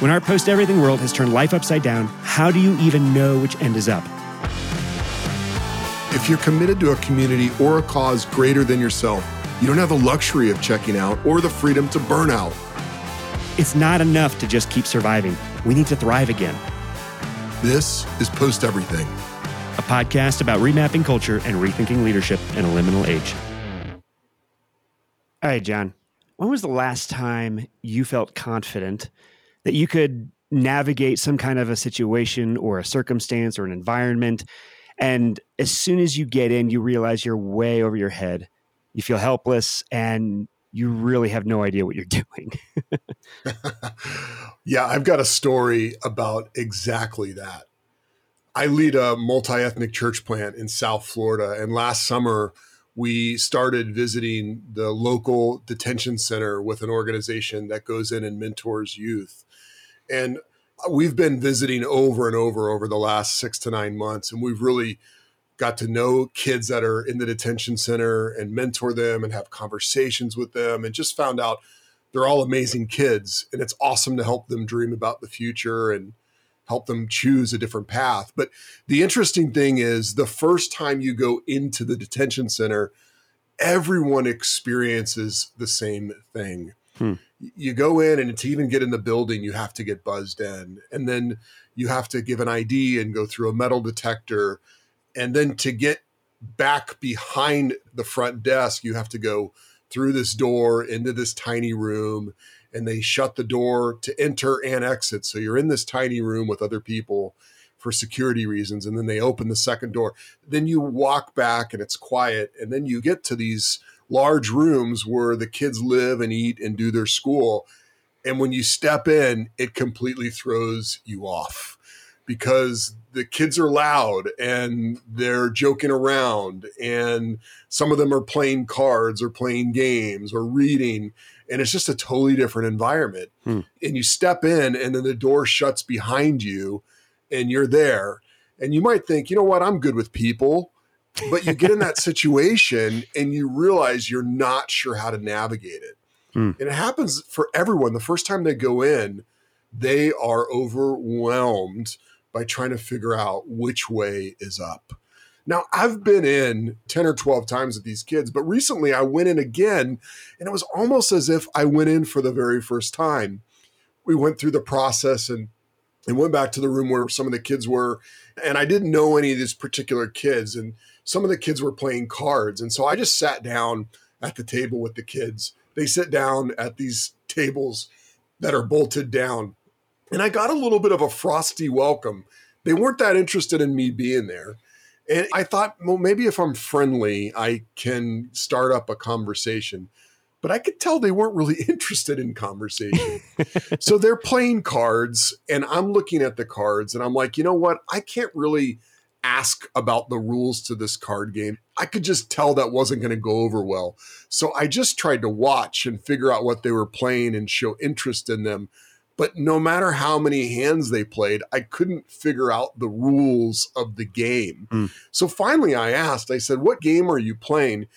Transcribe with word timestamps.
When 0.00 0.12
our 0.12 0.20
post 0.20 0.48
everything 0.48 0.80
world 0.80 1.00
has 1.00 1.12
turned 1.12 1.32
life 1.32 1.52
upside 1.52 1.82
down, 1.82 2.06
how 2.22 2.52
do 2.52 2.60
you 2.60 2.78
even 2.78 3.12
know 3.12 3.36
which 3.36 3.60
end 3.60 3.74
is 3.74 3.88
up? 3.88 4.04
If 6.14 6.28
you're 6.28 6.38
committed 6.38 6.78
to 6.78 6.92
a 6.92 6.96
community 6.98 7.50
or 7.60 7.78
a 7.78 7.82
cause 7.82 8.24
greater 8.26 8.62
than 8.62 8.78
yourself, 8.78 9.26
you 9.60 9.66
don't 9.66 9.76
have 9.76 9.88
the 9.88 9.98
luxury 9.98 10.52
of 10.52 10.62
checking 10.62 10.96
out 10.96 11.18
or 11.26 11.40
the 11.40 11.50
freedom 11.50 11.88
to 11.88 11.98
burn 11.98 12.30
out. 12.30 12.52
It's 13.58 13.74
not 13.74 14.00
enough 14.00 14.38
to 14.38 14.46
just 14.46 14.70
keep 14.70 14.86
surviving. 14.86 15.36
We 15.66 15.74
need 15.74 15.88
to 15.88 15.96
thrive 15.96 16.28
again. 16.28 16.54
This 17.60 18.06
is 18.20 18.30
Post 18.30 18.62
Everything, 18.62 19.08
a 19.78 19.82
podcast 19.82 20.40
about 20.40 20.60
remapping 20.60 21.04
culture 21.04 21.40
and 21.44 21.56
rethinking 21.56 22.04
leadership 22.04 22.38
in 22.54 22.64
a 22.64 22.68
liminal 22.68 23.04
age. 23.04 23.34
All 25.42 25.50
right, 25.50 25.62
John, 25.62 25.92
when 26.36 26.50
was 26.50 26.62
the 26.62 26.68
last 26.68 27.10
time 27.10 27.66
you 27.82 28.04
felt 28.04 28.36
confident 28.36 29.10
that 29.68 29.74
you 29.74 29.86
could 29.86 30.32
navigate 30.50 31.18
some 31.18 31.36
kind 31.36 31.58
of 31.58 31.68
a 31.68 31.76
situation 31.76 32.56
or 32.56 32.78
a 32.78 32.84
circumstance 32.86 33.58
or 33.58 33.66
an 33.66 33.72
environment? 33.72 34.44
And 34.98 35.38
as 35.58 35.70
soon 35.70 35.98
as 35.98 36.16
you 36.16 36.24
get 36.24 36.50
in, 36.50 36.70
you 36.70 36.80
realize 36.80 37.22
you're 37.22 37.36
way 37.36 37.82
over 37.82 37.94
your 37.94 38.08
head. 38.08 38.48
You 38.94 39.02
feel 39.02 39.18
helpless 39.18 39.84
and 39.92 40.48
you 40.72 40.88
really 40.88 41.28
have 41.28 41.44
no 41.44 41.64
idea 41.64 41.84
what 41.84 41.96
you're 41.96 42.06
doing. 42.08 42.52
yeah, 44.64 44.86
I've 44.86 45.04
got 45.04 45.20
a 45.20 45.24
story 45.26 45.96
about 46.02 46.48
exactly 46.54 47.32
that. 47.32 47.64
I 48.54 48.64
lead 48.68 48.94
a 48.94 49.16
multi 49.16 49.52
ethnic 49.52 49.92
church 49.92 50.24
plant 50.24 50.56
in 50.56 50.68
South 50.68 51.04
Florida. 51.06 51.62
And 51.62 51.74
last 51.74 52.06
summer, 52.06 52.54
we 52.98 53.36
started 53.36 53.94
visiting 53.94 54.60
the 54.72 54.90
local 54.90 55.62
detention 55.66 56.18
center 56.18 56.60
with 56.60 56.82
an 56.82 56.90
organization 56.90 57.68
that 57.68 57.84
goes 57.84 58.10
in 58.10 58.24
and 58.24 58.40
mentors 58.40 58.98
youth. 58.98 59.44
And 60.10 60.40
we've 60.90 61.14
been 61.14 61.38
visiting 61.38 61.84
over 61.84 62.26
and 62.26 62.34
over 62.34 62.68
over 62.68 62.88
the 62.88 62.96
last 62.96 63.38
six 63.38 63.56
to 63.60 63.70
nine 63.70 63.96
months. 63.96 64.32
And 64.32 64.42
we've 64.42 64.60
really 64.60 64.98
got 65.58 65.78
to 65.78 65.86
know 65.86 66.26
kids 66.34 66.66
that 66.66 66.82
are 66.82 67.00
in 67.00 67.18
the 67.18 67.26
detention 67.26 67.76
center 67.76 68.30
and 68.30 68.50
mentor 68.50 68.92
them 68.92 69.22
and 69.22 69.32
have 69.32 69.48
conversations 69.48 70.36
with 70.36 70.52
them 70.52 70.84
and 70.84 70.92
just 70.92 71.16
found 71.16 71.38
out 71.38 71.58
they're 72.10 72.26
all 72.26 72.42
amazing 72.42 72.88
kids 72.88 73.46
and 73.52 73.62
it's 73.62 73.74
awesome 73.80 74.16
to 74.16 74.24
help 74.24 74.48
them 74.48 74.66
dream 74.66 74.92
about 74.92 75.20
the 75.20 75.28
future 75.28 75.92
and 75.92 76.14
help 76.68 76.86
them 76.86 77.08
choose 77.08 77.52
a 77.52 77.58
different 77.58 77.88
path. 77.88 78.32
But 78.36 78.50
the 78.86 79.02
interesting 79.02 79.52
thing 79.52 79.78
is 79.78 80.14
the 80.14 80.26
first 80.26 80.72
time 80.72 81.00
you 81.00 81.14
go 81.14 81.40
into 81.46 81.84
the 81.84 81.96
detention 81.96 82.48
center 82.48 82.92
everyone 83.58 84.26
experiences 84.26 85.50
the 85.56 85.66
same 85.66 86.12
thing. 86.32 86.74
Hmm. 86.96 87.14
you 87.38 87.72
go 87.72 88.00
in 88.00 88.18
and 88.18 88.36
to 88.36 88.48
even 88.48 88.68
get 88.68 88.82
in 88.82 88.90
the 88.90 88.98
building 88.98 89.44
you 89.44 89.52
have 89.52 89.72
to 89.74 89.84
get 89.84 90.02
buzzed 90.02 90.40
in. 90.40 90.80
And 90.90 91.08
then 91.08 91.38
you 91.76 91.86
have 91.86 92.08
to 92.08 92.22
give 92.22 92.40
an 92.40 92.48
id 92.48 93.00
and 93.00 93.14
go 93.14 93.24
through 93.24 93.48
a 93.48 93.54
metal 93.54 93.80
detector. 93.80 94.60
And 95.14 95.34
then 95.34 95.54
to 95.58 95.70
get 95.70 96.00
back 96.40 96.98
behind 96.98 97.74
the 97.94 98.02
front 98.02 98.42
desk, 98.42 98.82
you 98.82 98.94
have 98.94 99.08
to 99.10 99.18
go 99.18 99.52
through 99.90 100.12
this 100.12 100.34
door 100.34 100.82
into 100.82 101.12
this 101.12 101.32
tiny 101.32 101.72
room 101.72 102.34
and 102.72 102.86
they 102.86 103.00
shut 103.00 103.36
the 103.36 103.44
door 103.44 103.98
to 104.02 104.20
enter 104.20 104.58
and 104.64 104.84
exit. 104.84 105.24
So 105.24 105.38
you're 105.38 105.58
in 105.58 105.68
this 105.68 105.84
tiny 105.84 106.20
room 106.20 106.48
with 106.48 106.62
other 106.62 106.80
people 106.80 107.34
for 107.76 107.92
security 107.92 108.46
reasons. 108.46 108.86
And 108.86 108.98
then 108.98 109.06
they 109.06 109.20
open 109.20 109.48
the 109.48 109.56
second 109.56 109.92
door. 109.92 110.14
Then 110.46 110.66
you 110.66 110.80
walk 110.80 111.34
back 111.34 111.72
and 111.72 111.82
it's 111.82 111.96
quiet. 111.96 112.52
And 112.60 112.72
then 112.72 112.86
you 112.86 113.00
get 113.00 113.24
to 113.24 113.36
these 113.36 113.78
large 114.08 114.50
rooms 114.50 115.06
where 115.06 115.36
the 115.36 115.46
kids 115.46 115.80
live 115.80 116.20
and 116.20 116.32
eat 116.32 116.58
and 116.60 116.76
do 116.76 116.90
their 116.90 117.06
school. 117.06 117.66
And 118.24 118.40
when 118.40 118.52
you 118.52 118.62
step 118.62 119.06
in, 119.06 119.50
it 119.56 119.74
completely 119.74 120.30
throws 120.30 121.00
you 121.04 121.22
off 121.24 121.78
because 122.28 122.94
the 123.12 123.24
kids 123.24 123.58
are 123.58 123.70
loud 123.70 124.28
and 124.38 125.00
they're 125.08 125.48
joking 125.48 125.90
around 125.90 126.66
and 126.80 127.38
some 127.70 127.90
of 127.90 127.96
them 127.98 128.12
are 128.12 128.20
playing 128.20 128.66
cards 128.66 129.20
or 129.20 129.30
playing 129.30 129.72
games 129.72 130.32
or 130.32 130.44
reading 130.44 131.12
and 131.50 131.62
it's 131.62 131.72
just 131.72 131.88
a 131.88 131.94
totally 131.96 132.36
different 132.36 132.68
environment. 132.68 133.30
Hmm. 133.42 133.60
and 133.82 133.96
you 133.96 134.02
step 134.02 134.44
in 134.44 134.76
and 134.76 134.94
then 134.94 135.02
the 135.02 135.14
door 135.14 135.46
shuts 135.46 135.82
behind 135.82 136.42
you 136.42 136.82
and 137.32 137.50
you're 137.50 137.66
there. 137.66 138.20
And 138.60 138.74
you 138.74 138.82
might 138.82 139.06
think 139.06 139.30
you 139.30 139.36
know 139.36 139.42
what? 139.42 139.62
I'm 139.62 139.80
good 139.80 139.94
with 139.94 140.12
people. 140.12 140.70
But 141.30 141.46
you 141.46 141.54
get 141.54 141.70
in 141.70 141.78
that 141.80 141.96
situation 142.08 143.04
and 143.16 143.32
you 143.32 143.48
realize 143.48 144.10
you're 144.10 144.22
not 144.22 144.70
sure 144.70 144.96
how 144.96 145.10
to 145.10 145.18
navigate 145.18 145.82
it. 145.82 145.96
Hmm. 146.34 146.50
and 146.60 146.68
it 146.68 146.72
happens 146.72 147.22
for 147.22 147.48
everyone. 147.54 147.94
The 147.94 148.00
first 148.00 148.26
time 148.26 148.44
they 148.44 148.54
go 148.54 148.82
in 148.82 149.24
they 149.72 150.12
are 150.12 150.50
overwhelmed 150.50 151.96
by 152.32 152.44
trying 152.44 152.70
to 152.70 152.78
figure 152.78 153.16
out 153.16 153.48
which 153.48 153.88
way 153.88 154.36
is 154.40 154.60
up. 154.60 154.92
Now, 155.46 155.64
I've 155.72 156.04
been 156.04 156.26
in 156.26 156.76
10 156.88 157.06
or 157.06 157.14
12 157.14 157.46
times 157.46 157.76
with 157.76 157.84
these 157.84 158.02
kids, 158.02 158.30
but 158.30 158.42
recently 158.42 158.92
I 158.92 159.00
went 159.00 159.28
in 159.28 159.38
again, 159.38 159.98
and 160.38 160.46
it 160.46 160.52
was 160.52 160.62
almost 160.74 161.10
as 161.10 161.30
if 161.30 161.46
I 161.54 161.64
went 161.64 161.88
in 161.88 162.04
for 162.04 162.20
the 162.20 162.32
very 162.32 162.60
first 162.60 162.92
time. 162.92 163.40
We 164.04 164.14
went 164.14 164.38
through 164.38 164.50
the 164.50 164.60
process 164.60 165.30
and, 165.30 165.48
and 166.06 166.18
went 166.18 166.34
back 166.34 166.52
to 166.52 166.60
the 166.60 166.68
room 166.68 166.90
where 166.90 167.08
some 167.08 167.24
of 167.24 167.32
the 167.32 167.38
kids 167.38 167.66
were, 167.66 167.98
and 168.44 168.58
I 168.58 168.66
didn't 168.66 168.90
know 168.90 169.16
any 169.16 169.32
of 169.32 169.38
these 169.38 169.54
particular 169.54 170.06
kids, 170.06 170.54
and 170.54 170.74
some 171.02 171.24
of 171.24 171.30
the 171.30 171.38
kids 171.38 171.62
were 171.62 171.72
playing 171.72 172.08
cards. 172.08 172.60
And 172.60 172.70
so 172.70 172.84
I 172.84 172.94
just 172.94 173.18
sat 173.18 173.42
down 173.42 173.88
at 174.20 174.36
the 174.36 174.44
table 174.44 174.80
with 174.80 174.96
the 174.96 175.02
kids. 175.02 175.54
They 175.74 175.86
sit 175.86 176.10
down 176.10 176.52
at 176.58 176.76
these 176.76 177.14
tables 177.26 177.88
that 178.38 178.54
are 178.54 178.62
bolted 178.62 179.10
down 179.10 179.54
and 180.12 180.22
I 180.22 180.28
got 180.28 180.50
a 180.50 180.54
little 180.54 180.80
bit 180.80 180.92
of 180.92 181.00
a 181.00 181.10
frosty 181.10 181.68
welcome. 181.68 182.24
They 182.64 182.74
weren't 182.74 182.98
that 182.98 183.16
interested 183.16 183.60
in 183.60 183.74
me 183.74 183.90
being 183.90 184.26
there. 184.26 184.56
And 185.08 185.26
I 185.32 185.42
thought, 185.42 185.76
well, 185.84 185.96
maybe 185.96 186.26
if 186.26 186.38
I'm 186.38 186.54
friendly, 186.54 187.32
I 187.34 187.62
can 187.76 188.28
start 188.32 188.72
up 188.72 188.90
a 188.90 188.96
conversation. 188.96 189.88
But 190.40 190.50
I 190.50 190.58
could 190.58 190.78
tell 190.78 191.00
they 191.00 191.10
weren't 191.10 191.34
really 191.34 191.62
interested 191.68 192.18
in 192.18 192.34
conversation. 192.34 193.20
so 193.80 193.98
they're 193.98 194.16
playing 194.16 194.62
cards, 194.62 195.36
and 195.48 195.64
I'm 195.64 195.92
looking 195.92 196.22
at 196.22 196.36
the 196.36 196.44
cards, 196.44 196.94
and 196.94 197.02
I'm 197.02 197.14
like, 197.14 197.38
you 197.38 197.44
know 197.44 197.54
what? 197.54 197.78
I 197.90 198.00
can't 198.00 198.30
really 198.34 198.80
ask 199.24 199.68
about 199.74 200.08
the 200.10 200.18
rules 200.18 200.62
to 200.62 200.74
this 200.74 200.96
card 200.96 201.34
game. 201.34 201.58
I 201.76 201.86
could 201.86 202.04
just 202.04 202.30
tell 202.30 202.54
that 202.54 202.70
wasn't 202.70 203.00
going 203.00 203.10
to 203.10 203.16
go 203.16 203.40
over 203.40 203.64
well. 203.64 203.96
So 204.28 204.54
I 204.54 204.68
just 204.68 204.98
tried 204.98 205.22
to 205.22 205.28
watch 205.28 205.86
and 205.86 206.00
figure 206.00 206.32
out 206.32 206.44
what 206.44 206.62
they 206.62 206.70
were 206.70 206.86
playing 206.86 207.34
and 207.34 207.50
show 207.50 207.76
interest 207.80 208.28
in 208.28 208.44
them 208.44 208.68
but 209.18 209.36
no 209.36 209.58
matter 209.58 209.92
how 209.92 210.18
many 210.18 210.54
hands 210.54 210.90
they 210.90 211.04
played, 211.04 211.42
I 211.52 211.60
couldn't 211.60 212.10
figure 212.10 212.52
out 212.52 212.78
the 212.78 212.88
rules 212.88 213.68
of 213.76 213.96
the 213.96 214.06
game. 214.06 214.68
Mm. 214.70 214.90
So 215.10 215.26
finally, 215.26 215.74
I 215.74 215.90
asked, 215.90 216.30
I 216.30 216.38
said, 216.38 216.60
What 216.60 216.80
game 216.80 217.10
are 217.10 217.18
you 217.18 217.34
playing? 217.34 217.88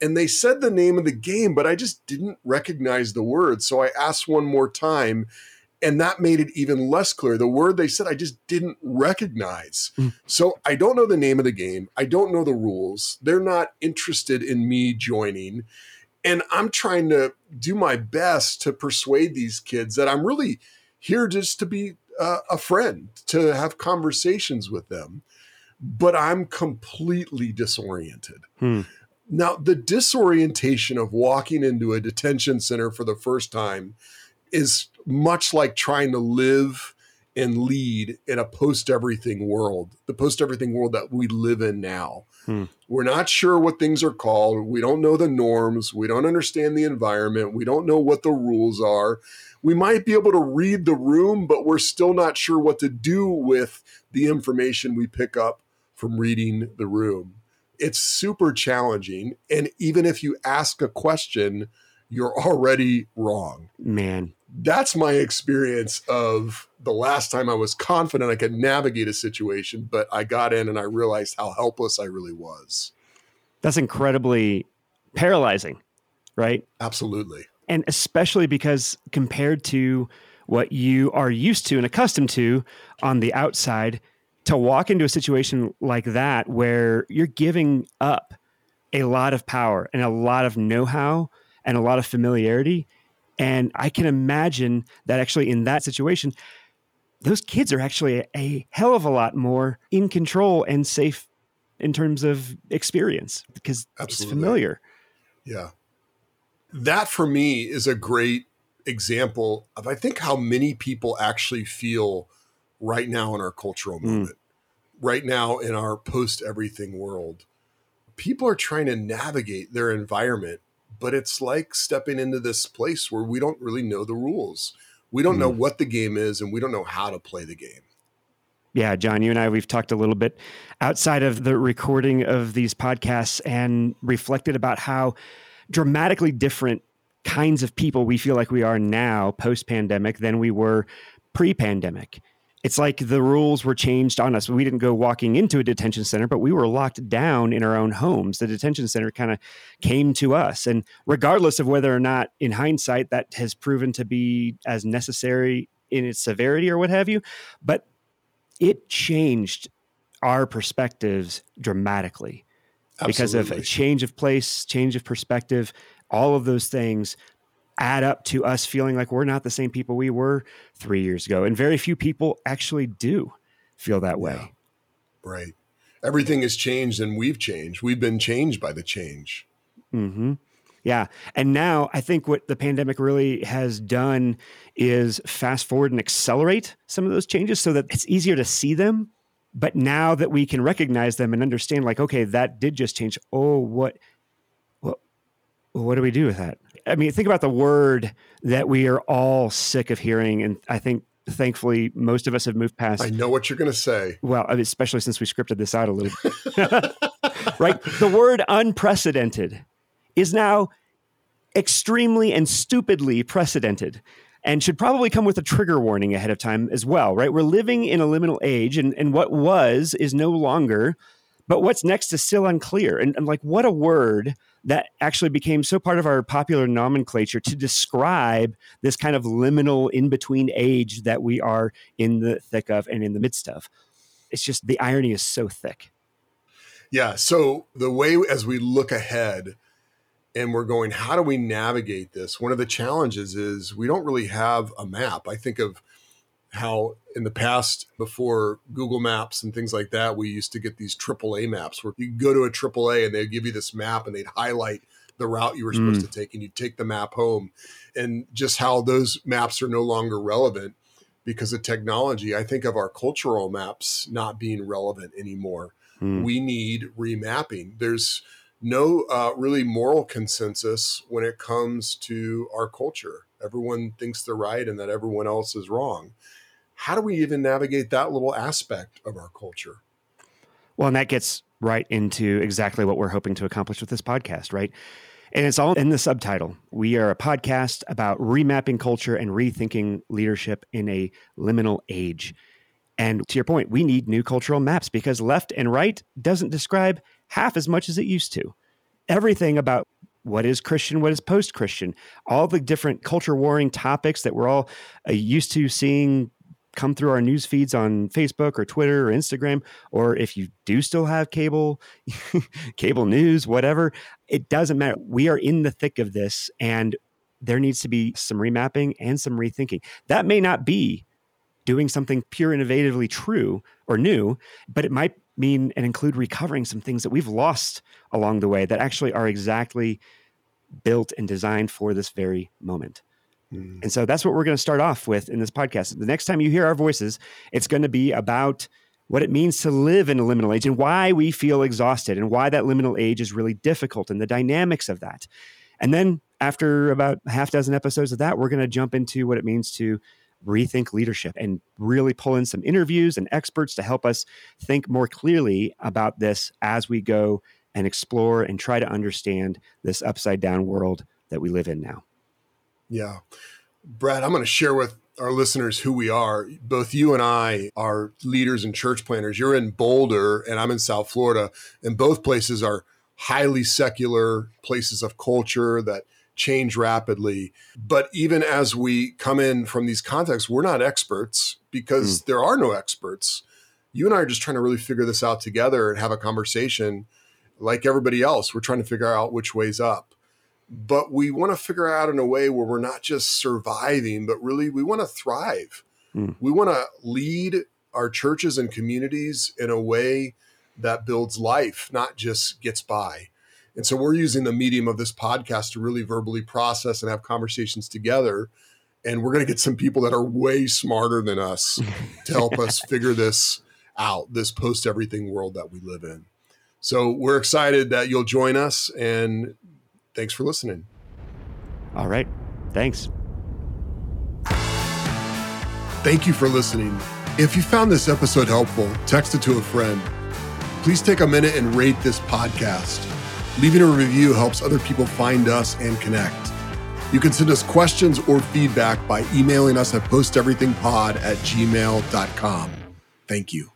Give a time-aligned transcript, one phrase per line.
[0.00, 3.62] And they said the name of the game, but I just didn't recognize the word.
[3.62, 5.26] So I asked one more time,
[5.82, 7.36] and that made it even less clear.
[7.36, 9.92] The word they said I just didn't recognize.
[9.98, 10.14] Mm.
[10.26, 11.88] So I don't know the name of the game.
[11.94, 13.18] I don't know the rules.
[13.20, 15.64] They're not interested in me joining.
[16.24, 20.60] And I'm trying to do my best to persuade these kids that I'm really
[20.98, 25.22] here just to be uh, a friend, to have conversations with them.
[25.80, 28.42] But I'm completely disoriented.
[28.58, 28.82] Hmm.
[29.30, 33.94] Now, the disorientation of walking into a detention center for the first time
[34.52, 36.94] is much like trying to live
[37.36, 41.80] and lead in a post everything world, the post everything world that we live in
[41.80, 42.24] now.
[42.46, 42.64] Hmm.
[42.88, 44.66] We're not sure what things are called.
[44.66, 45.94] We don't know the norms.
[45.94, 47.54] We don't understand the environment.
[47.54, 49.20] We don't know what the rules are.
[49.62, 52.88] We might be able to read the room, but we're still not sure what to
[52.88, 55.62] do with the information we pick up
[55.94, 57.34] from reading the room.
[57.78, 59.36] It's super challenging.
[59.48, 61.68] And even if you ask a question,
[62.08, 63.70] you're already wrong.
[63.78, 69.12] Man, that's my experience of the last time I was confident I could navigate a
[69.12, 72.92] situation, but I got in and I realized how helpless I really was.
[73.60, 74.66] That's incredibly
[75.14, 75.82] paralyzing,
[76.36, 76.66] right?
[76.80, 77.46] Absolutely.
[77.68, 80.08] And especially because compared to
[80.46, 82.64] what you are used to and accustomed to
[83.02, 84.00] on the outside
[84.44, 88.34] to walk into a situation like that where you're giving up
[88.92, 91.30] a lot of power and a lot of know-how
[91.64, 92.88] and a lot of familiarity
[93.38, 96.32] and i can imagine that actually in that situation
[97.22, 101.28] those kids are actually a, hell of a lot more in control and safe
[101.78, 104.24] in terms of experience because Absolutely.
[104.24, 104.80] it's familiar
[105.44, 105.70] yeah
[106.72, 108.46] that for me is a great
[108.86, 112.28] example of I think how many people actually feel
[112.80, 114.06] right now in our cultural hmm.
[114.06, 115.00] moment, mm.
[115.00, 117.44] right now in our post everything world.
[118.16, 120.60] People are trying to navigate their environment,
[120.98, 124.74] but it's like stepping into this place where we don't really know the rules.
[125.10, 125.40] We don't mm.
[125.40, 125.58] know hmm.
[125.58, 127.82] what the game is and we don't know how to play the game.
[128.72, 130.38] Yeah, John, you and I, we've talked a little bit
[130.80, 135.14] outside of the recording of these podcasts and reflected about how
[135.70, 136.82] dramatically different
[137.24, 140.86] kinds of people we feel like we are now post pandemic than we were
[141.32, 142.20] pre pandemic.
[142.62, 144.48] It's like the rules were changed on us.
[144.48, 147.74] We didn't go walking into a detention center, but we were locked down in our
[147.74, 148.38] own homes.
[148.38, 149.38] The detention center kind of
[149.80, 150.66] came to us.
[150.66, 155.70] And regardless of whether or not, in hindsight, that has proven to be as necessary
[155.90, 157.22] in its severity or what have you,
[157.62, 157.86] but
[158.60, 159.70] it changed
[160.22, 162.44] our perspectives dramatically
[163.00, 163.12] Absolutely.
[163.12, 165.72] because of a change of place, change of perspective,
[166.10, 167.16] all of those things
[167.80, 170.44] add up to us feeling like we're not the same people we were
[170.74, 171.44] three years ago.
[171.44, 173.32] And very few people actually do
[173.76, 174.36] feel that way.
[174.36, 174.46] Yeah.
[175.24, 175.54] Right.
[176.04, 177.82] Everything has changed and we've changed.
[177.82, 179.46] We've been changed by the change.
[179.94, 180.34] Mm-hmm.
[180.82, 181.06] Yeah.
[181.34, 184.38] And now I think what the pandemic really has done
[184.76, 188.74] is fast forward and accelerate some of those changes so that it's easier to see
[188.74, 189.10] them.
[189.52, 193.18] But now that we can recognize them and understand, like, okay, that did just change.
[193.32, 193.98] Oh, what
[195.72, 196.58] what do we do with that?
[196.86, 200.42] I mean, think about the word that we are all sick of hearing.
[200.42, 203.02] And I think thankfully most of us have moved past.
[203.02, 204.18] I know what you're going to say.
[204.22, 206.32] Well, especially since we scripted this out a little bit.
[207.58, 207.80] right?
[207.98, 209.64] The word unprecedented
[210.16, 210.68] is now
[211.54, 214.02] extremely and stupidly precedented
[214.42, 217.32] and should probably come with a trigger warning ahead of time as well, right?
[217.32, 220.96] We're living in a liminal age and, and what was is no longer,
[221.46, 222.96] but what's next is still unclear.
[222.96, 224.34] And, and like, what a word
[224.64, 229.90] that actually became so part of our popular nomenclature to describe this kind of liminal
[229.90, 233.70] in between age that we are in the thick of and in the midst of.
[234.30, 235.92] It's just the irony is so thick.
[236.90, 237.14] Yeah.
[237.14, 239.54] So the way as we look ahead
[240.34, 242.40] and we're going, how do we navigate this?
[242.40, 245.26] One of the challenges is we don't really have a map.
[245.26, 245.82] I think of
[246.50, 250.76] how in the past before Google Maps and things like that, we used to get
[250.76, 254.06] these AAA maps where you go to a AAA and they'd give you this map
[254.06, 254.82] and they'd highlight
[255.18, 256.10] the route you were supposed mm.
[256.10, 257.50] to take and you'd take the map home
[257.94, 260.74] and just how those maps are no longer relevant
[261.24, 262.34] because of technology.
[262.34, 265.74] I think of our cultural maps not being relevant anymore.
[266.00, 266.24] Mm.
[266.24, 267.78] We need remapping.
[267.78, 268.22] There's
[268.62, 273.26] no uh, really moral consensus when it comes to our culture.
[273.44, 276.12] Everyone thinks they're right and that everyone else is wrong
[276.80, 279.82] how do we even navigate that little aspect of our culture?
[280.78, 284.54] Well, and that gets right into exactly what we're hoping to accomplish with this podcast,
[284.54, 284.72] right?
[285.32, 286.56] And it's all in the subtitle.
[286.70, 292.34] We are a podcast about remapping culture and rethinking leadership in a liminal age.
[292.96, 297.02] And to your point, we need new cultural maps because left and right doesn't describe
[297.28, 298.54] half as much as it used to.
[299.06, 299.86] Everything about
[300.22, 301.94] what is Christian, what is post Christian,
[302.26, 304.70] all the different culture warring topics that we're all
[305.06, 306.30] uh, used to seeing
[306.76, 310.82] come through our news feeds on Facebook or Twitter or Instagram, or if you do
[310.82, 311.80] still have cable,
[312.76, 313.92] cable news, whatever,
[314.28, 314.96] it doesn't matter.
[315.00, 316.96] We are in the thick of this and
[317.40, 319.82] there needs to be some remapping and some rethinking.
[320.08, 321.04] That may not be
[321.64, 324.36] doing something pure innovatively true or new,
[324.68, 328.66] but it might mean and include recovering some things that we've lost along the way
[328.66, 330.00] that actually are exactly
[330.84, 333.02] built and designed for this very moment.
[333.52, 333.82] Mm.
[333.82, 335.98] And so that's what we're going to start off with in this podcast.
[335.98, 337.18] The next time you hear our voices,
[337.52, 338.68] it's going to be about
[339.08, 342.30] what it means to live in a liminal age and why we feel exhausted and
[342.30, 345.26] why that liminal age is really difficult and the dynamics of that.
[345.80, 349.36] And then after about half dozen episodes of that, we're going to jump into what
[349.36, 350.00] it means to
[350.46, 354.24] rethink leadership and really pull in some interviews and experts to help us
[354.60, 357.42] think more clearly about this as we go
[357.74, 362.04] and explore and try to understand this upside down world that we live in now.
[362.90, 363.20] Yeah.
[363.84, 366.46] Brad, I'm going to share with our listeners who we are.
[366.62, 369.38] Both you and I are leaders and church planters.
[369.38, 371.50] You're in Boulder and I'm in South Florida,
[371.82, 376.04] and both places are highly secular places of culture that
[376.36, 377.52] change rapidly.
[377.76, 382.24] But even as we come in from these contexts, we're not experts because mm.
[382.26, 383.42] there are no experts.
[383.92, 386.16] You and I are just trying to really figure this out together and have a
[386.16, 387.06] conversation
[387.58, 388.54] like everybody else.
[388.54, 390.14] We're trying to figure out which way's up.
[390.70, 394.42] But we want to figure out in a way where we're not just surviving, but
[394.42, 395.82] really we want to thrive.
[396.14, 396.36] Mm.
[396.40, 397.56] We want to lead
[397.92, 400.34] our churches and communities in a way
[400.78, 403.28] that builds life, not just gets by.
[403.76, 407.22] And so we're using the medium of this podcast to really verbally process and have
[407.22, 408.48] conversations together.
[409.04, 411.80] And we're going to get some people that are way smarter than us
[412.26, 413.62] to help us figure this
[413.98, 416.26] out, this post everything world that we live in.
[416.80, 419.54] So we're excited that you'll join us and
[420.14, 420.86] thanks for listening.
[421.94, 422.28] All right.
[422.72, 423.08] Thanks.
[426.02, 426.96] Thank you for listening.
[427.38, 430.00] If you found this episode helpful, text it to a friend.
[430.82, 433.06] Please take a minute and rate this podcast.
[433.60, 436.52] Leaving a review helps other people find us and connect.
[437.12, 442.70] You can send us questions or feedback by emailing us at posteverythingpod at gmail.com.
[443.26, 443.70] Thank you.